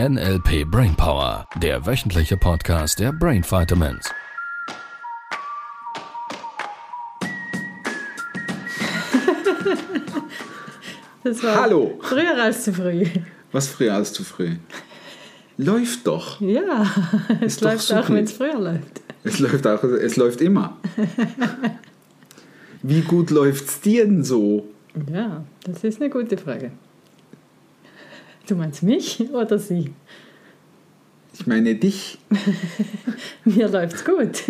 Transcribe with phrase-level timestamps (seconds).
[0.00, 4.10] NLP Brainpower, der wöchentliche Podcast der Brain Vitamins.
[11.22, 11.96] Das war Hallo.
[12.02, 13.06] früher als zu früh.
[13.52, 14.56] Was früher als zu früh?
[15.58, 16.40] Läuft doch.
[16.40, 16.92] Ja,
[17.40, 19.00] es doch läuft auch, wenn es früher läuft.
[19.22, 20.76] Es läuft auch, es läuft immer.
[22.82, 24.66] Wie gut läuft's dir denn so?
[25.08, 26.72] Ja, das ist eine gute Frage.
[28.46, 29.92] Du meinst mich oder sie?
[31.32, 32.18] Ich meine dich.
[33.44, 34.42] Mir läuft's gut.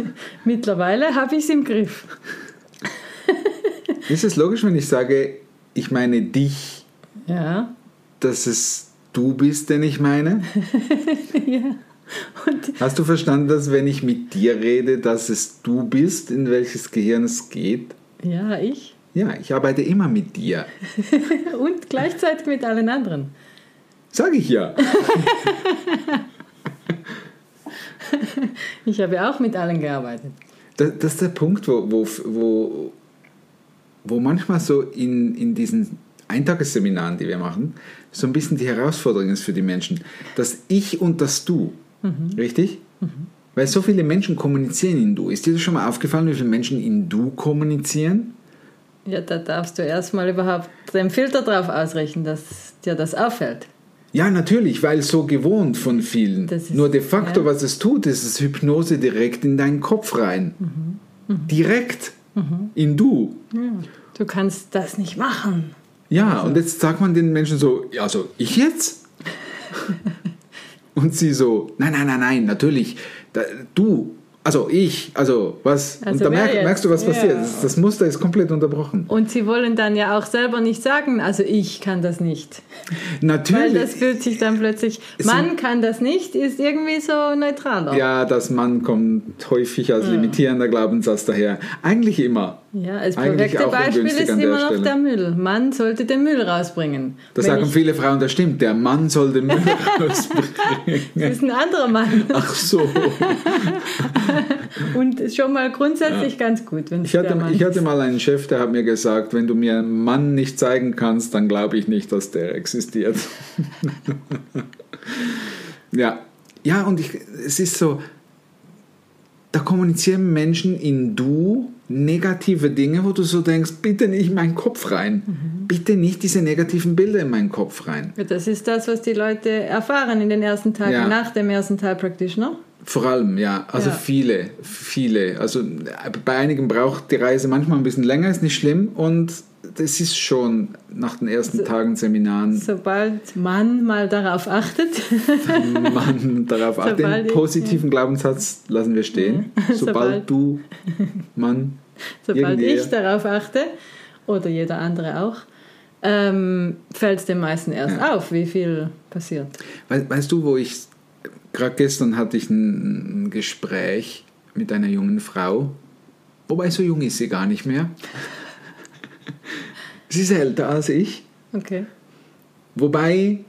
[0.45, 2.05] Mittlerweile habe ich es im Griff.
[4.09, 5.39] Ist es logisch, wenn ich sage,
[5.73, 6.85] ich meine dich,
[7.27, 7.75] Ja,
[8.21, 10.43] dass es du bist, den ich meine?
[11.47, 11.77] ja.
[12.47, 16.51] Und Hast du verstanden, dass wenn ich mit dir rede, dass es du bist, in
[16.51, 17.95] welches Gehirn es geht?
[18.23, 18.95] ja, ich.
[19.15, 20.67] Ja, ich arbeite immer mit dir.
[21.61, 23.29] Und gleichzeitig mit allen anderen.
[24.15, 24.75] Sag ich ja.
[28.87, 30.31] Ich habe auch mit allen gearbeitet.
[30.77, 32.93] Das, das ist der Punkt, wo, wo, wo,
[34.05, 37.75] wo manchmal so in, in diesen Eintagesseminaren, die wir machen,
[38.13, 40.05] so ein bisschen die Herausforderung ist für die Menschen.
[40.37, 41.73] Das Ich und das Du.
[42.37, 42.79] Richtig?
[43.55, 45.31] Weil so viele Menschen kommunizieren in Du.
[45.31, 48.35] Ist dir das schon mal aufgefallen, wie viele Menschen in Du kommunizieren?
[49.07, 53.67] Ja, da darfst du erstmal überhaupt den Filter drauf ausrichten, dass dir das auffällt.
[54.15, 56.49] Ja, natürlich, weil so gewohnt von vielen.
[56.73, 57.47] Nur de facto, ja.
[57.47, 60.55] was es tut, ist es Hypnose direkt in deinen Kopf rein.
[61.29, 62.13] Direkt.
[62.77, 63.35] In Du.
[63.53, 63.61] Ja.
[64.17, 65.75] Du kannst das nicht machen.
[66.11, 69.07] Ja, und jetzt sagt man den Menschen so, ja, also ich jetzt?
[70.95, 72.97] und sie so, nein, nein, nein, nein, natürlich,
[73.33, 73.43] da,
[73.75, 74.15] du,
[74.45, 75.97] also ich, also was?
[76.03, 77.09] und Also da wer merk, merkst du, was Ja.
[77.13, 77.37] passiert.
[77.39, 79.07] Das, das Muster ist komplett unterbrochen.
[79.09, 82.61] Und sie wollen dann ja auch selber nicht sagen, also ich kann das nicht.
[82.89, 83.73] Weil Natürlich.
[83.73, 87.97] das fühlt sich dann plötzlich, man kann das nicht, ist irgendwie so neutraler.
[87.97, 91.59] ja, das Mann kommt häufig als limitierender Glaubenssatz daher.
[91.83, 92.59] Eigentlich immer.
[92.75, 94.83] Ja, das Eigentlich perfekte Beispiel ist immer noch Stelle.
[94.83, 95.35] der Müll.
[95.37, 97.17] Man sollte den Müll rausbringen.
[97.33, 99.57] Da Wenn sagen viele Frauen, das stimmt, der Mann soll den Müll
[100.01, 100.49] rausbringen.
[101.15, 102.25] Das ist ein anderer Mann.
[102.33, 102.81] Ach so.
[104.95, 108.19] Und ist schon mal grundsätzlich ganz gut, wenn Ich hatte, Mann ich hatte mal einen
[108.19, 111.79] Chef, der hat mir gesagt, wenn du mir einen Mann nicht zeigen kannst, dann glaube
[111.79, 113.15] ich nicht, dass der existiert.
[115.93, 116.19] ja,
[116.65, 118.03] ja, und ich, es ist so,
[119.53, 124.55] da kommunizieren Menschen in du negative Dinge, wo du so denkst, bitte nicht in meinen
[124.55, 125.23] Kopf rein.
[125.27, 125.67] Mhm.
[125.69, 128.13] Bitte nicht diese negativen Bilder in meinen Kopf rein.
[128.29, 131.09] Das ist das, was die Leute erfahren in den ersten Tagen Ja.
[131.09, 132.57] nach dem ersten Teil Practitioner.
[132.87, 133.67] Vor allem, ja.
[133.73, 133.97] Also Ja.
[133.97, 135.41] viele, viele.
[135.41, 135.63] Also
[136.25, 138.89] bei einigen braucht die Reise manchmal ein bisschen länger, ist nicht schlimm.
[138.95, 139.33] Und
[139.77, 144.89] das ist schon nach den ersten Tagen Seminaren, Sobald man mal darauf achtet,
[145.83, 146.99] man darauf achtet.
[146.99, 149.53] Den Sobald ich- positiven Glaubenssatz lassen wir stehen.
[149.75, 149.79] Sobald,
[150.29, 150.61] Sobald- du,
[151.37, 151.79] Mann,
[152.27, 153.61] sobald ich darauf achte,
[154.27, 155.37] oder jeder andere auch,
[156.03, 158.15] ähm, fällt es den meisten erst Ja.
[158.17, 159.47] auf, wie viel passiert.
[159.89, 160.75] We weißt du, wo ich,
[161.53, 164.25] gerade gestern hatte ich ein Gespräch
[164.55, 165.71] mit einer jungen Frau,
[166.49, 167.91] wobei so jung ist sie gar nicht mehr.
[170.15, 171.25] Sie ist älter als ich.
[171.53, 171.87] Okay.
[172.75, 173.41] Wobei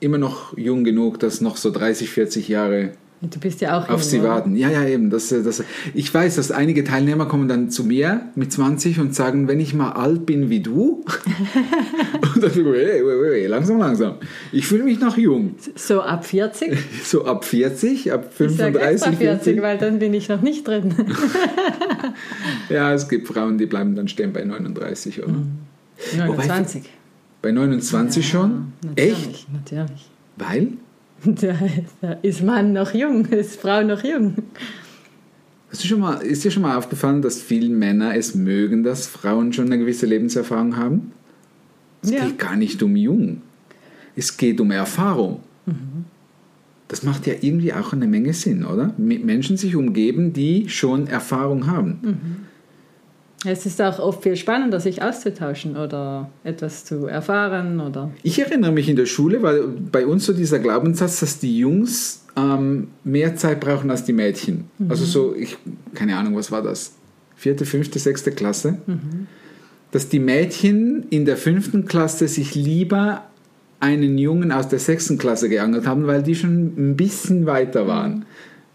[0.00, 2.92] immer noch jung genug, dass noch so 30, 40 Jahre
[3.30, 4.28] Du bist ja auch auf jung, sie oder?
[4.30, 4.56] warten.
[4.56, 5.10] Ja, ja, eben.
[5.10, 5.62] Das, das,
[5.94, 9.74] ich weiß, dass einige Teilnehmer kommen dann zu mir mit 20 und sagen, wenn ich
[9.74, 11.04] mal alt bin wie du.
[12.34, 14.14] und dann ich, hey, hey, hey, langsam, langsam.
[14.52, 15.54] Ich fühle mich noch jung.
[15.74, 16.78] So ab 40?
[17.04, 19.62] So ab 40, ab Ich sage 35, extra 40, 40.
[19.62, 20.94] weil dann bin ich noch nicht drin.
[22.68, 25.32] Ja, es gibt Frauen, die bleiben dann stehen bei 39, oder?
[25.32, 25.58] Mhm.
[26.16, 26.82] 29.
[27.42, 28.72] Bei 29 schon?
[28.96, 29.16] Echt?
[29.16, 30.10] Natürlich, natürlich.
[30.36, 30.68] Weil?
[31.24, 31.54] Da,
[32.00, 34.34] da ist Mann noch jung, ist Frau noch jung.
[35.70, 39.06] Hast du schon mal, ist dir schon mal aufgefallen, dass viele Männer es mögen, dass
[39.06, 41.12] Frauen schon eine gewisse Lebenserfahrung haben?
[42.02, 42.26] Es Ja.
[42.26, 43.42] geht gar nicht um jung.
[44.14, 45.40] Es geht um Erfahrung.
[46.88, 48.94] Das macht ja irgendwie auch eine Menge Sinn, oder?
[48.98, 52.46] Mit Menschen sich umgeben, die schon Erfahrung haben.
[53.44, 58.72] Es ist auch oft viel spannender, sich auszutauschen oder etwas zu erfahren oder Ich erinnere
[58.72, 63.36] mich in der Schule, weil bei uns so dieser Glaubenssatz, dass die Jungs ähm, mehr
[63.36, 64.64] Zeit brauchen als die Mädchen.
[64.88, 65.56] Also so, ich,
[65.94, 66.92] keine Ahnung, was war das?
[67.36, 68.78] Vierte, fünfte, sechste Klasse.
[69.90, 73.24] Dass die Mädchen in der fünften Klasse sich lieber
[73.80, 78.24] einen Jungen aus der sechsten Klasse geangelt haben, weil die schon ein bisschen weiter waren.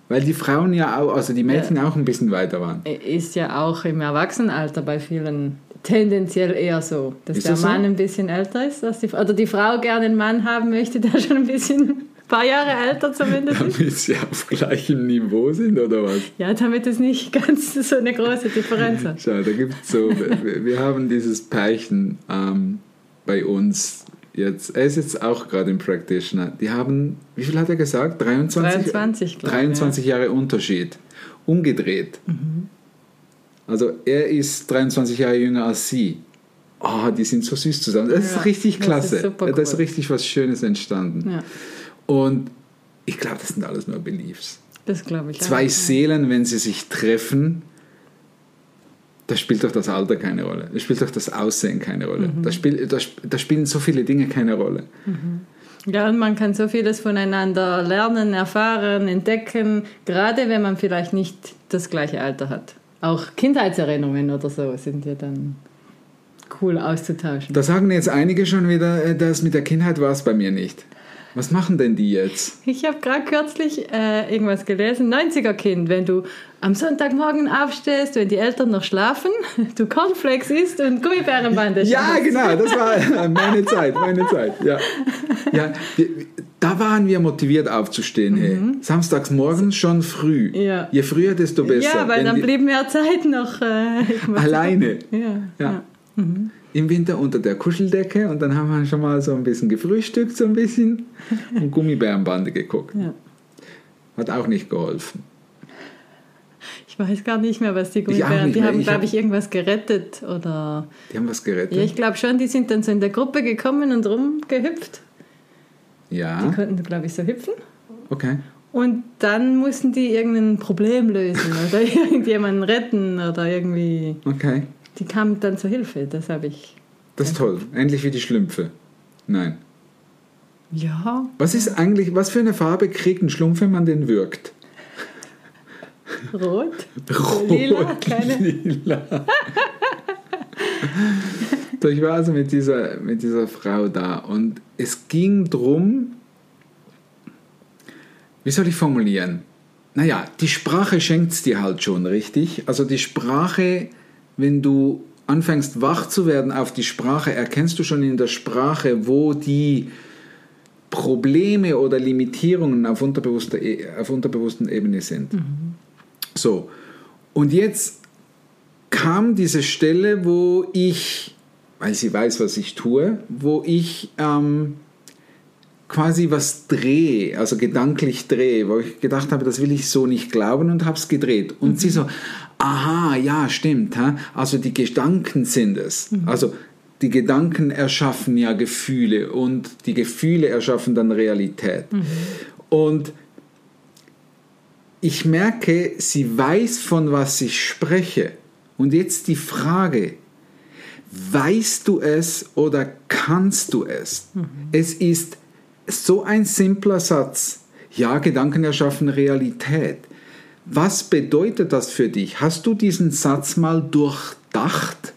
[0.09, 2.81] Weil die Frauen ja auch, also die Mädchen auch ein bisschen weiter waren.
[2.83, 7.67] ist ja auch im Erwachsenenalter bei vielen tendenziell eher so, dass Ist der das so?
[7.67, 10.99] Mann ein bisschen älter ist, als die, oder die Frau gerne einen Mann haben möchte,
[10.99, 13.79] der schon ein bisschen, ein paar Jahre älter zumindest ist.
[13.79, 16.21] Damit sie auf gleichem Niveau sind oder was?
[16.37, 19.21] Ja, damit es nicht ganz so eine große Differenz hat.
[19.21, 22.79] Schau, da gibt es so, wir, wir haben dieses Pärchen ähm,
[23.25, 24.05] bei uns
[24.39, 26.53] jetzt, er ist jetzt auch gerade im Practitioner.
[26.59, 28.21] Die haben, wie viel hat er gesagt?
[28.21, 28.91] 23?
[28.91, 30.97] 23, glaube ich, 23 Jahre Unterschied.
[31.45, 32.19] Umgedreht.
[32.25, 32.69] Mhm.
[33.67, 36.17] Also er ist 23 Jahre jünger als sie.
[36.79, 38.09] Oh, die sind so süß zusammen.
[38.09, 39.15] Das Ja, ist richtig das klasse.
[39.17, 39.77] ist super Da ist cool.
[39.77, 41.29] richtig was Schönes entstanden.
[41.29, 41.43] Ja,
[42.05, 42.49] Und
[43.05, 44.59] ich glaube, das sind alles nur Beliefs.
[44.85, 45.39] das glaube ich.
[45.41, 45.69] Zwei auch.
[45.69, 47.61] Seelen, wenn sie sich treffen,
[49.29, 50.69] da spielt doch das Alter keine Rolle.
[50.73, 52.29] Da spielt doch das Aussehen keine Rolle.
[52.29, 52.41] Mhm.
[52.41, 54.83] Da, spiel, da, da spielen so viele Dinge keine Rolle.
[55.85, 61.37] Ja, und man kann so vieles voneinander lernen, erfahren, entdecken, gerade wenn man vielleicht nicht
[61.69, 62.73] das gleiche Alter hat.
[63.01, 65.55] Auch Kindheitserinnerungen oder so sind ja dann
[66.61, 67.53] cool auszutauschen.
[67.53, 70.51] Da sagen jetzt einige schon wieder, äh, das mit der Kindheit war es bei mir
[70.51, 70.85] nicht.
[71.35, 72.57] Was machen denn die jetzt?
[72.65, 76.23] Ich habe gerade kürzlich äh, irgendwas gelesen, 90er-Kind, wenn du
[76.61, 79.29] am Sonntagmorgen aufstehst, wenn die Eltern noch schlafen,
[79.75, 82.23] du Cornflakes isst und Gummibärenbande Ja, schmierst.
[82.25, 84.53] genau, das war meine Zeit, meine Zeit.
[84.63, 84.77] Ja.
[85.51, 86.07] Ja, wir-
[86.59, 88.35] da waren wir motiviert aufzustehen.
[88.35, 88.57] Hey.
[88.81, 90.49] Samstags morgens schon früh.
[90.49, 90.55] Mhm.
[90.55, 90.89] Ja.
[90.91, 91.99] Je früher, desto besser.
[91.99, 93.61] Ja, weil Wenn dann die- blieb mehr Zeit noch.
[93.61, 94.03] Äh,
[94.35, 94.99] alleine.
[95.11, 95.19] ja,
[95.57, 95.83] Ja.
[96.17, 96.23] ja.
[96.73, 100.37] Im Winter unter der Kuscheldecke und dann haben wir schon mal so ein bisschen gefrühstückt,
[100.37, 101.07] so ein bisschen
[101.55, 102.93] und Gummibärenbande geguckt.
[102.95, 103.13] Ja.
[104.17, 105.23] Hat auch nicht geholfen.
[106.87, 110.87] Ich weiß gar nicht mehr, was die Gummibären, die haben, glaube ich, irgendwas gerettet oder...
[111.11, 111.77] Die haben was gerettet.
[111.77, 115.01] Ja, ich glaube schon, die sind dann so in der Gruppe gekommen und rumgehüpft.
[116.11, 117.53] Die Ja, konnten, glaube ich, so hüpfen.
[118.09, 118.39] okay.
[118.71, 124.17] Und dann mussten die irgendein Problem lösen oder irgendjemanden retten oder irgendwie...
[124.25, 124.63] Okay.
[124.99, 126.75] Die kamen dann zur Hilfe, das habe ich...
[127.15, 127.59] Das ist toll.
[127.73, 128.71] Ähnlich wie die Schlümpfe.
[129.27, 129.57] Nein.
[130.71, 134.53] Ja, Was ist eigentlich, was für eine Farbe kriegt ein Schlumpf, wenn man den wirkt?
[136.33, 138.35] rot, Rot, lila, keine...
[138.37, 139.25] lila.
[141.81, 146.13] so, ich war also mit dieser, mit dieser Frau da und es ging drum,
[148.43, 149.43] wie soll ich formulieren?
[149.95, 152.63] Naja, die Sprache schenkt es dir halt schon, richtig?
[152.67, 153.89] Also die Sprache,
[154.39, 159.05] wenn du anfängst wach zu werden auf die Sprache, erkennst du schon in der Sprache,
[159.05, 159.89] wo die
[160.89, 165.33] Probleme oder Limitierungen auf, unterbewusster, E- auf unterbewussten Ebene sind.
[166.35, 166.69] So,
[167.33, 167.99] und jetzt
[168.89, 171.35] kam diese Stelle, wo ich,
[171.77, 174.77] weil sie weiß, was ich tue, wo ich ähm,
[175.89, 180.31] quasi was drehe, also gedanklich drehe, wo ich gedacht habe, das will ich so nicht
[180.31, 181.55] glauben und habe es gedreht.
[181.59, 182.07] Und sie so,
[182.59, 184.13] aha, ja, stimmt, hä?
[184.35, 186.09] also die Gedanken sind es.
[186.25, 186.53] Also
[187.01, 191.85] die Gedanken erschaffen ja Gefühle und die Gefühle erschaffen dann Realität.
[192.67, 193.13] Und
[195.01, 198.33] ich merke, sie weiß, von was ich spreche.
[198.77, 200.15] Und jetzt die Frage,
[201.31, 204.29] weißt du es oder kannst du es?
[204.73, 205.37] Es ist
[205.87, 207.61] so ein simpler Satz.
[207.91, 209.99] Ja, Gedanken erschaffen Realität.
[210.71, 212.41] Was bedeutet das für dich?
[212.41, 215.13] Hast du diesen Satz mal durchdacht?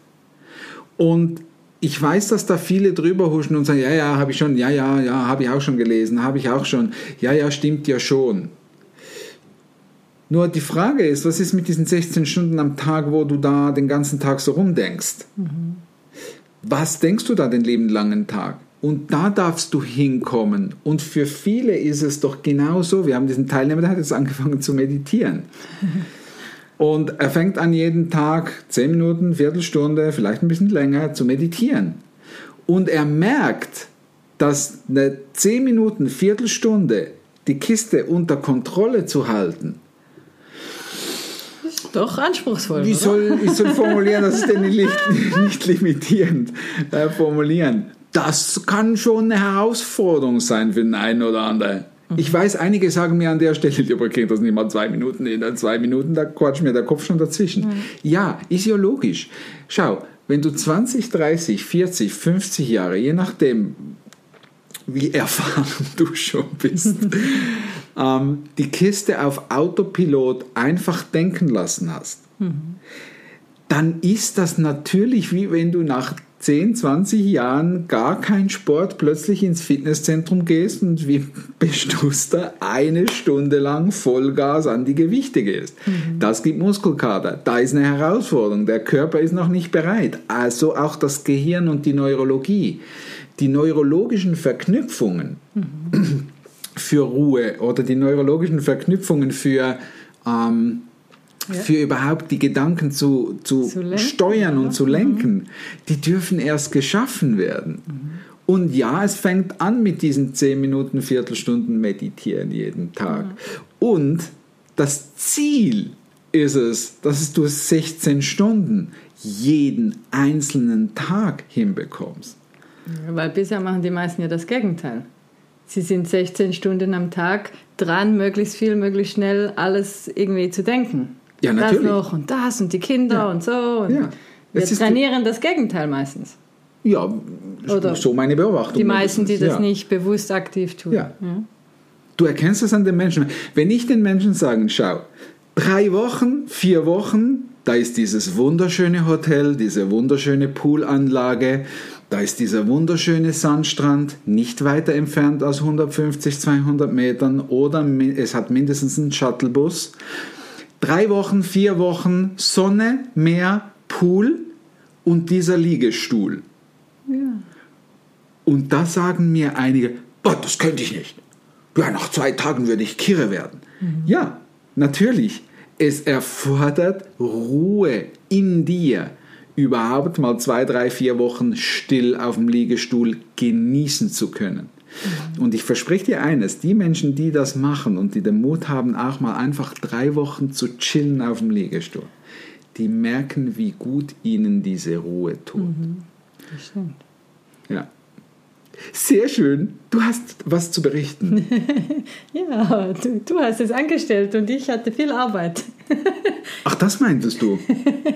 [0.96, 1.43] Und
[1.81, 4.70] ich weiß, dass da viele drüber huschen und sagen, ja, ja, habe ich schon, ja,
[4.70, 7.99] ja, ja, habe ich auch schon gelesen, habe ich auch schon, ja, ja, stimmt ja
[7.99, 8.50] schon.
[10.30, 13.73] Nur die Frage ist, was ist mit diesen 16 Stunden am Tag, wo du da
[13.73, 15.26] den ganzen Tag so rumdenkst?
[16.62, 18.59] Was denkst du da den lieben langen Tag?
[18.83, 20.75] Und da darfst du hinkommen.
[20.83, 23.07] Und für viele ist es doch genauso.
[23.07, 25.45] Wir haben diesen Teilnehmer, der hat jetzt angefangen zu meditieren.
[26.79, 31.95] Und er fängt an, jeden Tag 10 Minuten, Viertelstunde, vielleicht ein bisschen länger zu meditieren.
[32.67, 33.87] Und er merkt,
[34.37, 37.12] dass eine 10 Minuten, Viertelstunde
[37.47, 39.77] die Kiste unter Kontrolle zu halten,
[41.93, 42.99] Doch anspruchsvoll, wie oder?
[42.99, 44.89] soll ich soll formulieren, das ist denn nicht,
[45.41, 46.53] nicht limitierend
[46.91, 47.93] äh, formulieren.
[48.12, 51.85] Das kann schon eine Herausforderung sein für den einen oder anderen.
[52.16, 55.26] Ich weiß, einige sagen mir an der Stelle, lieber Kind, das nicht mal zwei Minuten,
[55.26, 57.66] in zwei Minuten, da quatscht mir der Kopf schon dazwischen.
[58.02, 59.31] Ja, ist ja logisch.
[59.69, 63.75] Schau, wenn du 20, 30, 40, 50 Jahre, je nachdem,
[64.87, 65.66] wie erfahren
[65.97, 66.97] du schon bist,
[67.97, 72.21] ähm, die Kiste auf Autopilot einfach denken lassen hast,
[73.69, 79.44] dann ist das natürlich wie wenn du nach 10, 20 Jahren gar kein Sport plötzlich
[79.44, 81.25] ins Fitnesszentrum gehst und wie
[81.61, 85.76] bestuster eine Stunde lang Vollgas an die Gewichte gehst.
[85.87, 86.18] Mhm.
[86.18, 87.38] Das gibt Muskelkater.
[87.44, 88.66] Da ist eine Herausforderung.
[88.66, 90.18] Der Körper ist noch nicht bereit.
[90.26, 92.80] Also auch das Gehirn und die Neurologie.
[93.38, 96.26] Die neurologischen Verknüpfungen mhm.
[96.75, 99.78] für Ruhe oder die neurologischen Verknüpfungen für
[100.26, 100.82] ähm,
[101.49, 101.54] ja.
[101.54, 105.46] für überhaupt die Gedanken zu, zu, zu steuern und zu lenken, mhm.
[105.88, 107.82] die dürfen erst geschaffen werden.
[107.87, 108.11] Mhm.
[108.46, 113.26] Und ja, es fängt an mit diesen 10 Minuten, Viertelstunden Meditieren jeden Tag.
[113.26, 113.32] Mhm.
[113.78, 114.22] Und
[114.76, 115.90] das Ziel
[116.32, 122.37] ist es, dass du 16 Stunden jeden einzelnen Tag hinbekommst.
[123.08, 125.04] Weil bisher machen die meisten ja das Gegenteil.
[125.66, 131.16] Sie sind 16 Stunden am Tag dran, möglichst viel, möglichst schnell alles irgendwie zu denken.
[131.42, 131.82] Ja, natürlich.
[131.82, 133.30] Das noch und das und die Kinder ja.
[133.30, 133.52] und so.
[133.52, 134.08] Und ja.
[134.52, 136.37] Wir trainieren das Gegenteil meistens.
[136.84, 137.12] Ja,
[137.68, 138.76] Oder so meine Beobachtung.
[138.76, 139.58] Die meisten, die das ja.
[139.61, 140.92] nicht bewusst aktiv tun.
[140.92, 141.12] Ja.
[142.16, 143.26] Du erkennst es an den Menschen.
[143.54, 145.00] Wenn ich den Menschen sage, schau,
[145.54, 151.64] drei Wochen, vier Wochen, da ist dieses wunderschöne Hotel, diese wunderschöne Poolanlage,
[152.11, 158.50] da ist dieser wunderschöne Sandstrand, nicht weiter entfernt als 150, 200 Metern oder es hat
[158.50, 159.92] mindestens einen Shuttlebus
[160.83, 164.41] drei Wochen, vier Wochen Sonne, Meer, Pool
[165.05, 166.43] und dieser Liegestuhl.
[167.09, 167.41] Ja.
[168.45, 171.15] Und da sagen mir einige, boah, das könnte ich nicht.
[171.77, 173.61] Ja, nach zwei Tagen würde ich kirre werden.
[173.81, 174.03] Mhm.
[174.05, 174.41] Ja,
[174.77, 175.43] natürlich.
[175.79, 179.11] Es erfordert Ruhe in dir,
[179.57, 184.69] überhaupt mal zwei, drei, vier Wochen still auf dem Liegestuhl genießen zu können.
[185.38, 188.94] Und ich verspreche dir eines, die Menschen, die das machen und die den Mut haben,
[188.94, 192.04] auch mal einfach drei Wochen zu chillen auf dem Liegestuhl,
[192.76, 195.62] die merken, wie gut ihnen diese Ruhe tut.
[195.62, 195.99] Mhm.
[196.52, 196.94] Das stimmt.
[197.68, 197.88] Ja.
[198.92, 199.75] Sehr schön.
[199.90, 201.46] Du hast was zu berichten.
[202.32, 205.62] ja, du, du, hast es angestellt und ich hatte viel Arbeit.
[206.64, 207.58] Ach, das meintest du?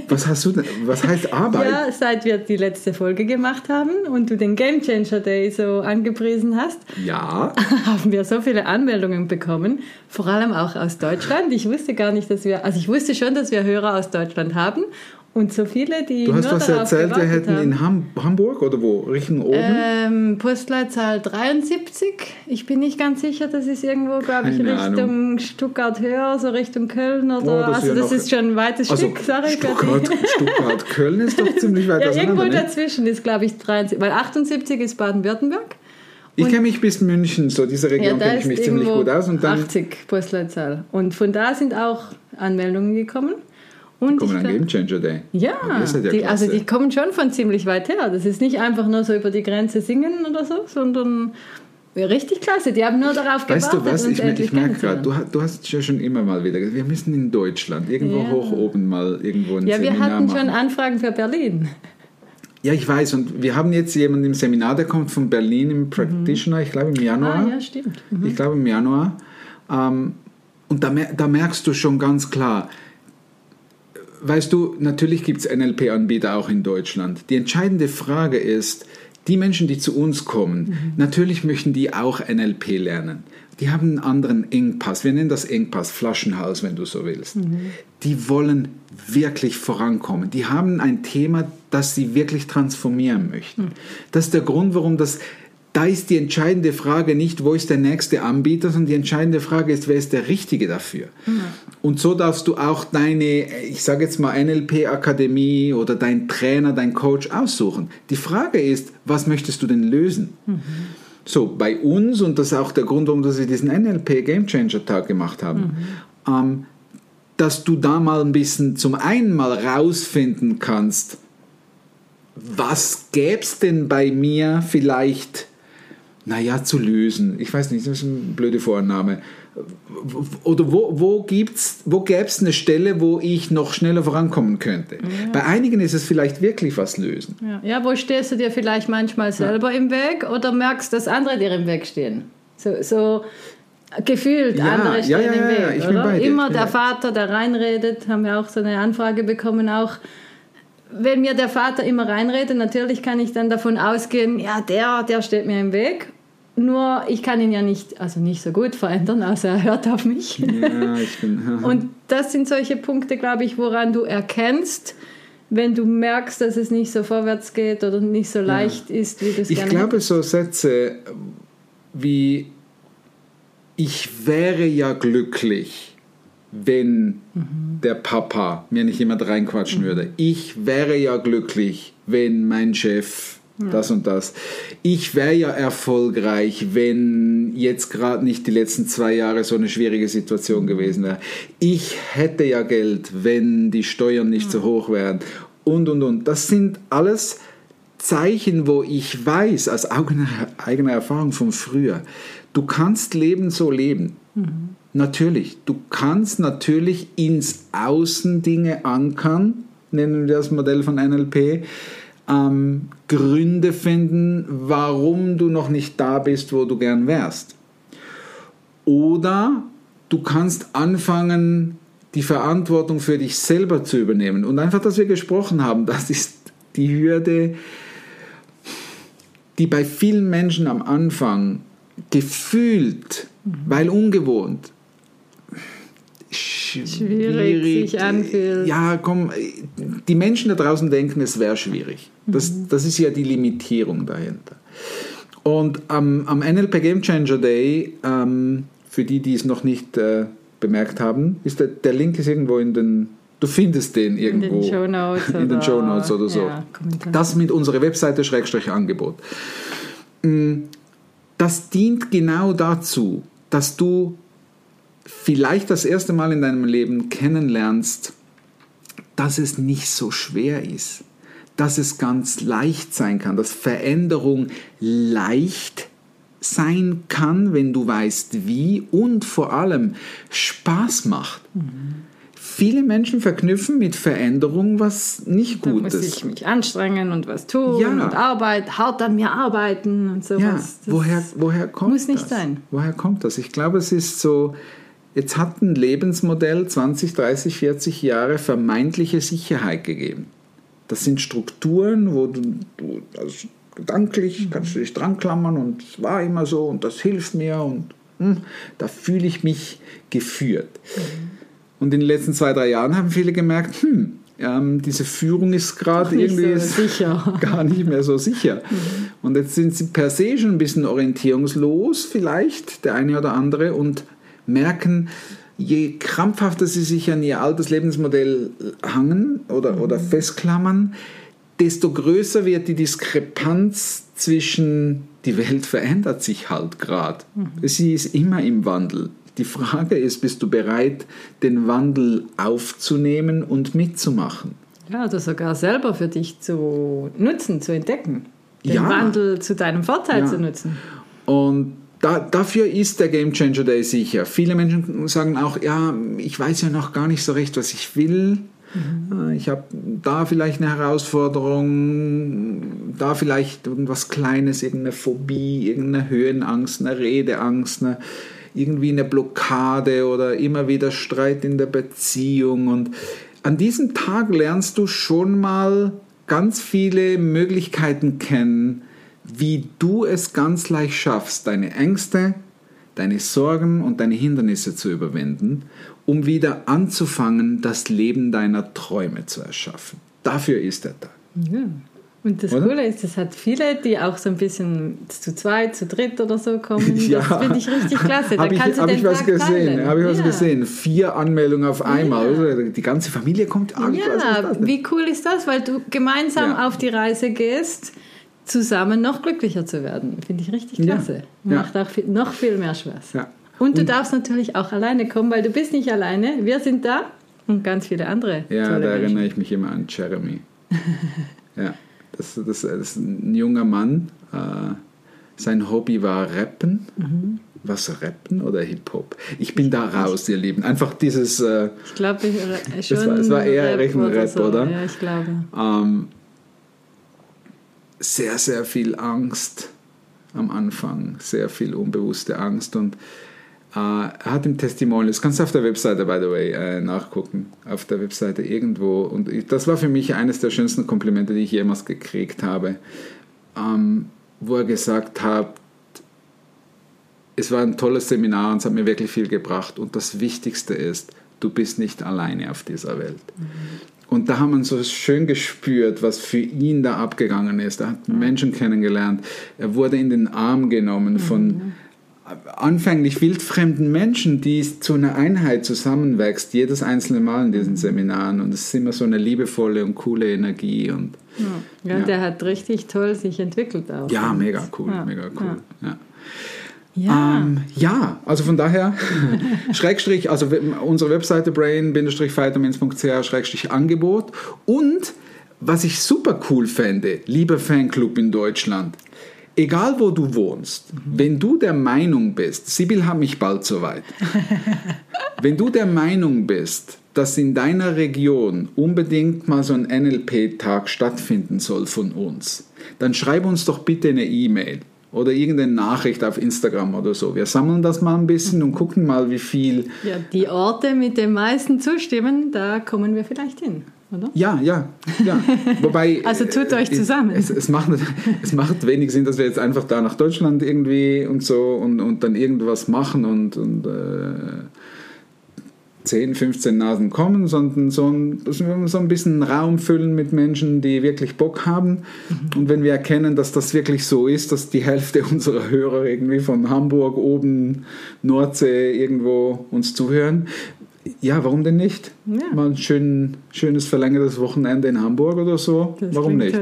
[0.08, 1.70] Was hast du denn, was heißt Arbeit?
[1.70, 5.80] Ja, seit wir die letzte Folge gemacht haben und du den Game Changer Day so
[5.80, 7.52] angepriesen hast, ja.
[7.86, 11.52] haben wir so viele Anmeldungen bekommen, vor allem auch aus Deutschland.
[11.52, 14.54] Ich wusste gar nicht, dass wir, also ich wusste schon, dass wir Hörer aus Deutschland
[14.54, 14.84] haben
[15.36, 16.24] und so viele, die.
[16.24, 17.62] Du hast was erzählt, wir hätten haben.
[17.62, 19.00] in Ham Hamburg oder wo?
[19.00, 19.58] Richtung oben?
[19.58, 22.14] Ähm, Postleitzahl 73.
[22.46, 25.38] Ich bin nicht ganz sicher, das ist irgendwo, glaube ich, Richtung Ahnung.
[25.38, 27.66] Stuttgart höher, so Richtung Köln oder.
[27.68, 29.50] Oh, das also, das ist schon ein weites also, Stück, sorry.
[29.50, 32.22] Stuttgart, Stuttgart, Köln ist doch ziemlich weit ja.
[32.22, 32.50] Irgendwo ne?
[32.50, 34.00] dazwischen ist, glaube ich, 73.
[34.00, 35.76] Weil 78 ist Baden-Württemberg.
[36.36, 39.28] Ich kenne mich bis München, so diese Region ja, kenne ich mich ziemlich gut aus.
[39.28, 40.84] Und dann 80 Postleitzahl.
[40.92, 42.04] Und von da sind auch
[42.38, 43.34] Anmeldungen gekommen.
[43.98, 45.22] Und die kommen an Game Changer Day.
[45.32, 48.10] Ja, ja die, also die kommen schon von ziemlich weit her.
[48.10, 51.32] Das ist nicht einfach nur so über die Grenze singen oder so, sondern
[51.96, 52.72] richtig klasse.
[52.72, 53.92] Die haben nur darauf weißt gewartet.
[53.92, 56.58] Weißt du was, ich, ich merke gerade, du, du, hast ja schon immer mal wieder
[56.58, 58.30] gesagt, wir müssen in Deutschland irgendwo ja.
[58.30, 60.38] hoch oben mal irgendwo ein Ja, Seminar wir hatten machen.
[60.38, 61.68] schon Anfragen für Berlin.
[62.62, 63.14] Ja, ich weiß.
[63.14, 66.62] Und wir haben jetzt jemanden im Seminar, der kommt von Berlin im Practitioner, mhm.
[66.62, 67.46] ich glaube im Januar.
[67.46, 68.02] Ah, ja, stimmt.
[68.10, 68.26] Mhm.
[68.26, 69.16] Ich glaube im Januar.
[69.70, 70.14] Ähm,
[70.68, 72.68] und da, da merkst du schon ganz klar,
[74.20, 77.24] weißt du, natürlich gibt es NLP-Anbieter auch in Deutschland.
[77.30, 78.86] Die entscheidende Frage ist,
[79.28, 80.92] die Menschen, die zu uns kommen, mhm.
[80.96, 83.24] natürlich möchten die auch NLP lernen.
[83.58, 85.02] Die haben einen anderen Engpass.
[85.02, 87.36] Wir nennen das Engpass, Flaschenhals, wenn du so willst.
[87.36, 87.70] Mhm.
[88.02, 88.68] Die wollen
[89.08, 90.30] wirklich vorankommen.
[90.30, 93.62] Die haben ein Thema, das sie wirklich transformieren möchten.
[93.62, 93.70] Mhm.
[94.12, 95.20] Das ist der Grund, warum das
[95.76, 99.74] da ist die entscheidende Frage nicht, wo ist der nächste Anbieter, sondern die entscheidende Frage
[99.74, 101.08] ist, wer ist der Richtige dafür.
[101.26, 101.42] Mhm.
[101.82, 106.94] Und so darfst du auch deine, ich sage jetzt mal NLP-Akademie oder dein Trainer, dein
[106.94, 107.90] Coach aussuchen.
[108.08, 110.30] Die Frage ist, was möchtest du denn lösen?
[110.46, 110.62] Mhm.
[111.26, 114.82] So, bei uns, und das ist auch der Grund, warum wir diesen NLP Game Changer
[114.82, 115.60] Tag gemacht haben,
[116.26, 116.32] mhm.
[116.32, 116.66] ähm,
[117.36, 121.18] dass du da mal ein bisschen zum einen mal rausfinden kannst,
[122.34, 125.48] was gäbe es denn bei mir vielleicht
[126.26, 127.36] naja, zu lösen.
[127.38, 129.22] Ich weiß nicht, das ist eine blöde Vorname.
[130.42, 134.96] Oder wo, wo, gibt's, wo gäbe es eine Stelle, wo ich noch schneller vorankommen könnte?
[134.96, 135.30] Ja.
[135.32, 137.36] Bei einigen ist es vielleicht wirklich was lösen.
[137.40, 139.78] Ja, ja wo stehst du dir vielleicht manchmal selber ja.
[139.78, 142.24] im Weg oder merkst, dass andere dir im Weg stehen?
[142.56, 143.24] So, so
[144.04, 145.78] gefühlt, andere stehen im Weg.
[145.78, 146.18] Ich oder?
[146.18, 149.92] Immer der Vater, der reinredet, haben wir auch so eine Anfrage bekommen, auch
[150.90, 155.22] wenn mir der Vater immer reinredet, natürlich kann ich dann davon ausgehen, ja, der, der
[155.22, 156.08] steht mir im Weg.
[156.56, 160.06] Nur ich kann ihn ja nicht, also nicht so gut verändern, außer er hört auf
[160.06, 160.38] mich.
[160.38, 164.94] Ja, ich bin, Und das sind solche Punkte, glaube ich, woran du erkennst,
[165.50, 168.96] wenn du merkst, dass es nicht so vorwärts geht oder nicht so leicht ja.
[168.96, 170.96] ist, wie du es Ich glaube, so Sätze
[171.92, 172.46] wie
[173.76, 175.96] ich wäre ja glücklich,
[176.50, 177.80] wenn mhm.
[177.82, 179.86] der Papa mir nicht jemand reinquatschen mhm.
[179.86, 180.12] würde.
[180.16, 183.68] Ich wäre ja glücklich, wenn mein Chef ja.
[183.70, 184.34] das und das.
[184.82, 190.08] Ich wäre ja erfolgreich, wenn jetzt gerade nicht die letzten zwei Jahre so eine schwierige
[190.08, 191.18] Situation gewesen wäre.
[191.58, 194.50] Ich hätte ja Geld, wenn die Steuern nicht ja.
[194.52, 195.20] so hoch wären.
[195.64, 196.28] Und, und, und.
[196.28, 197.40] Das sind alles
[197.98, 202.02] Zeichen, wo ich weiß, aus eigener Erfahrung von früher,
[202.52, 204.16] du kannst Leben so leben.
[204.34, 204.70] Mhm.
[204.92, 211.64] Natürlich, du kannst natürlich ins Außen Dinge ankern, nennen wir das Modell von NLP,
[212.28, 217.54] ähm, Gründe finden, warum du noch nicht da bist, wo du gern wärst.
[218.84, 219.62] Oder
[220.08, 221.78] du kannst anfangen,
[222.14, 224.44] die Verantwortung für dich selber zu übernehmen.
[224.44, 227.54] Und einfach, dass wir gesprochen haben, das ist die Hürde,
[229.58, 231.60] die bei vielen Menschen am Anfang
[232.10, 234.72] gefühlt, weil ungewohnt,
[236.84, 238.66] schwierig, sich anfühlt.
[238.66, 239.30] Ja, komm,
[240.08, 242.10] die Menschen da draußen denken, es wäre schwierig.
[242.26, 242.68] Das, mhm.
[242.68, 244.56] das ist ja die Limitierung dahinter.
[245.42, 250.26] Und ähm, am NLP Game Changer Day, ähm, für die, die es noch nicht äh,
[250.60, 254.62] bemerkt haben, ist der, der Link ist irgendwo in den Du findest den irgendwo in
[254.62, 256.40] den Show Notes, in den Show Notes oder so.
[256.40, 256.64] Ja,
[257.12, 259.16] das mit unserer Webseite Schrägstrich Angebot.
[260.22, 260.62] Mm,
[261.36, 264.16] das dient genau dazu, dass du
[265.06, 268.12] vielleicht das erste Mal in deinem Leben kennenlernst,
[269.14, 271.04] dass es nicht so schwer ist,
[271.56, 274.48] dass es ganz leicht sein kann, dass Veränderung
[274.78, 275.88] leicht
[276.40, 279.94] sein kann, wenn du weißt wie und vor allem
[280.30, 281.42] Spaß macht.
[281.54, 281.94] Mhm.
[282.34, 285.92] Viele Menschen verknüpfen mit Veränderung was nicht Gutes.
[285.92, 287.88] Da muss ich mich anstrengen und was tun ja.
[287.88, 290.78] und Arbeit, hart an mir arbeiten und sowas.
[290.86, 290.92] Ja.
[290.92, 292.30] woher, woher kommt muss nicht das?
[292.30, 292.58] sein.
[292.70, 293.38] Woher kommt das?
[293.38, 294.54] Ich glaube, es ist so,
[295.16, 300.26] jetzt hat ein Lebensmodell 20, 30, 40 Jahre vermeintliche Sicherheit gegeben.
[300.86, 302.42] Das sind Strukturen, wo du,
[302.76, 307.00] du also gedanklich kannst du dich dran klammern und es war immer so und das
[307.00, 307.86] hilft mir und
[308.18, 308.42] hm,
[308.78, 310.68] da fühle ich mich geführt.
[310.96, 311.30] Mhm.
[311.80, 315.76] Und in den letzten zwei, drei Jahren haben viele gemerkt, hm, ähm, diese Führung ist
[315.76, 318.56] gerade irgendwie so gar nicht mehr so sicher.
[318.70, 318.76] Mhm.
[319.22, 323.74] Und jetzt sind sie per se schon ein bisschen orientierungslos, vielleicht der eine oder andere,
[323.74, 324.04] und
[324.46, 325.08] merken,
[325.58, 328.50] je krampfhafter sie sich an ihr altes Lebensmodell
[328.82, 329.80] hangen oder, mhm.
[329.80, 330.94] oder festklammern,
[331.58, 337.24] desto größer wird die Diskrepanz zwischen, die Welt verändert sich halt gerade.
[337.34, 337.66] Mhm.
[337.66, 339.10] Sie ist immer im Wandel.
[339.38, 341.06] Die Frage ist, bist du bereit,
[341.42, 344.54] den Wandel aufzunehmen und mitzumachen?
[344.88, 348.26] Ja, oder sogar selber für dich zu nutzen, zu entdecken.
[348.64, 348.88] Den ja.
[348.88, 350.26] Wandel zu deinem Vorteil ja.
[350.26, 350.76] zu nutzen.
[351.26, 354.26] Und da, dafür ist der Game Changer Day sicher.
[354.26, 357.96] Viele Menschen sagen auch, ja, ich weiß ja noch gar nicht so recht, was ich
[357.96, 358.38] will.
[358.74, 359.32] Mhm.
[359.34, 366.98] Ich habe da vielleicht eine Herausforderung, da vielleicht irgendwas Kleines, irgendeine Phobie, irgendeine Höhenangst, eine
[366.98, 367.98] Redeangst, eine
[368.56, 372.68] irgendwie eine Blockade oder immer wieder Streit in der Beziehung.
[372.68, 372.90] Und
[373.42, 375.92] an diesem Tag lernst du schon mal
[376.26, 378.82] ganz viele Möglichkeiten kennen,
[379.34, 382.34] wie du es ganz leicht schaffst, deine Ängste,
[382.94, 385.62] deine Sorgen und deine Hindernisse zu überwinden,
[386.06, 390.00] um wieder anzufangen, das Leben deiner Träume zu erschaffen.
[390.22, 391.08] Dafür ist er da.
[391.50, 391.66] Ja.
[392.26, 392.66] Und das oder?
[392.66, 396.38] Coole ist, es hat viele, die auch so ein bisschen zu zweit, zu dritt oder
[396.38, 396.96] so kommen.
[397.06, 397.20] Ja.
[397.20, 398.36] Das finde ich richtig klasse.
[398.36, 399.86] Habe ich, hab ich was gesehen.
[399.86, 400.24] Habe ich was ja.
[400.24, 400.66] gesehen.
[400.66, 402.34] Vier Anmeldungen auf einmal.
[402.34, 402.62] Ja.
[402.68, 403.94] Die ganze Familie kommt an.
[403.94, 405.46] Ja, wie cool ist das?
[405.46, 407.92] Weil du gemeinsam auf die Reise gehst,
[408.46, 410.16] zusammen noch glücklicher zu werden.
[410.26, 411.24] Finde ich richtig klasse.
[411.44, 413.14] Macht auch viel, noch viel mehr Spaß.
[413.14, 413.26] Und,
[413.58, 416.38] und du darfst natürlich auch alleine kommen, weil du bist nicht alleine.
[416.44, 417.10] Wir sind da
[417.46, 418.44] und ganz viele andere.
[418.48, 420.40] Ja, da erinnere ich mich immer an Jeremy.
[421.56, 421.74] ja.
[422.16, 424.08] Das, das, ist ein junger Mann.
[424.32, 424.74] Äh,
[425.36, 426.86] sein Hobby war Rappen.
[426.96, 427.40] Mhm.
[427.62, 429.16] Was Rappen oder Hip-Hop?
[429.38, 430.62] Ich bin da raus, ihr Lieben.
[430.62, 431.40] Einfach dieses.
[431.40, 432.20] Äh, ich glaube,
[432.80, 433.18] schon.
[433.18, 434.44] Es war, war eher Rap Rap, so.
[434.44, 434.70] oder?
[434.70, 435.26] Ja, ich glaube.
[435.54, 436.08] Ähm,
[437.98, 439.70] sehr, sehr viel Angst
[440.34, 441.16] am Anfang.
[441.18, 442.76] Sehr viel unbewusste Angst.
[442.76, 442.94] Und
[443.74, 446.80] äh, er hat im Testimonial, das kannst du auf der Webseite, by the way, äh,
[446.80, 449.02] nachgucken, auf der Webseite irgendwo.
[449.02, 452.76] Und das war für mich eines der schönsten Komplimente, die ich jemals gekriegt habe,
[453.56, 454.06] ähm,
[454.40, 455.54] wo er gesagt hat,
[457.36, 459.78] es war ein tolles Seminar und es hat mir wirklich viel gebracht.
[459.78, 463.20] Und das Wichtigste ist, du bist nicht alleine auf dieser Welt.
[463.36, 463.44] Mhm.
[464.08, 467.80] Und da haben wir so schön gespürt, was für ihn da abgegangen ist.
[467.80, 469.24] Er hat Menschen kennengelernt.
[469.58, 471.72] Er wurde in den Arm genommen von
[472.56, 478.40] anfänglich wildfremden Menschen, die zu einer Einheit zusammenwächst, jedes einzelne Mal in diesen Seminaren.
[478.40, 480.90] Und es ist immer so eine liebevolle und coole Energie.
[480.90, 481.14] Und,
[481.84, 484.10] ja, ja, der hat richtig toll sich entwickelt auch.
[484.10, 485.56] Ja, mega cool, ja, mega cool.
[485.82, 485.98] Ja.
[486.96, 487.38] Ja.
[487.38, 488.94] Ähm, ja, also von daher,
[489.72, 490.48] Schrägstrich, also
[490.84, 494.32] unsere Webseite brain-vitamins.ch Angebot
[494.64, 495.12] und
[495.60, 498.96] was ich super cool fände, lieber Fanclub in Deutschland,
[499.56, 501.18] egal wo du wohnst, mhm.
[501.18, 504.02] wenn du der Meinung bist, Sibyl hat mich bald soweit,
[505.42, 511.60] wenn du der Meinung bist, dass in deiner Region unbedingt mal so ein NLP-Tag stattfinden
[511.60, 514.80] soll von uns, dann schreib uns doch bitte eine E-Mail
[515.16, 517.34] oder irgendeine Nachricht auf Instagram oder so.
[517.34, 519.86] Wir sammeln das mal ein bisschen und gucken mal, wie viel.
[520.04, 523.84] Ja, die Orte mit den meisten Zustimmen, da kommen wir vielleicht hin.
[524.12, 524.28] Oder?
[524.34, 524.90] Ja, ja,
[525.24, 525.42] ja.
[525.80, 527.30] Wobei, also tut euch zusammen.
[527.34, 527.88] Es, es, macht,
[528.42, 532.00] es macht wenig Sinn, dass wir jetzt einfach da nach Deutschland irgendwie und so und,
[532.00, 534.66] und dann irgendwas machen und, und äh,
[536.06, 538.40] 10, 15 Nasen kommen, sondern so ein,
[538.86, 542.02] so ein bisschen Raum füllen mit Menschen, die wirklich Bock haben.
[542.28, 542.60] Mhm.
[542.60, 546.40] Und wenn wir erkennen, dass das wirklich so ist, dass die Hälfte unserer Hörer irgendwie
[546.40, 547.84] von Hamburg oben,
[548.22, 550.46] Nordsee irgendwo uns zuhören,
[551.20, 552.10] ja, warum denn nicht?
[552.26, 552.54] Ja.
[552.54, 555.96] Mal ein schön, schönes verlängertes Wochenende in Hamburg oder so.
[556.00, 556.58] Das warum nicht?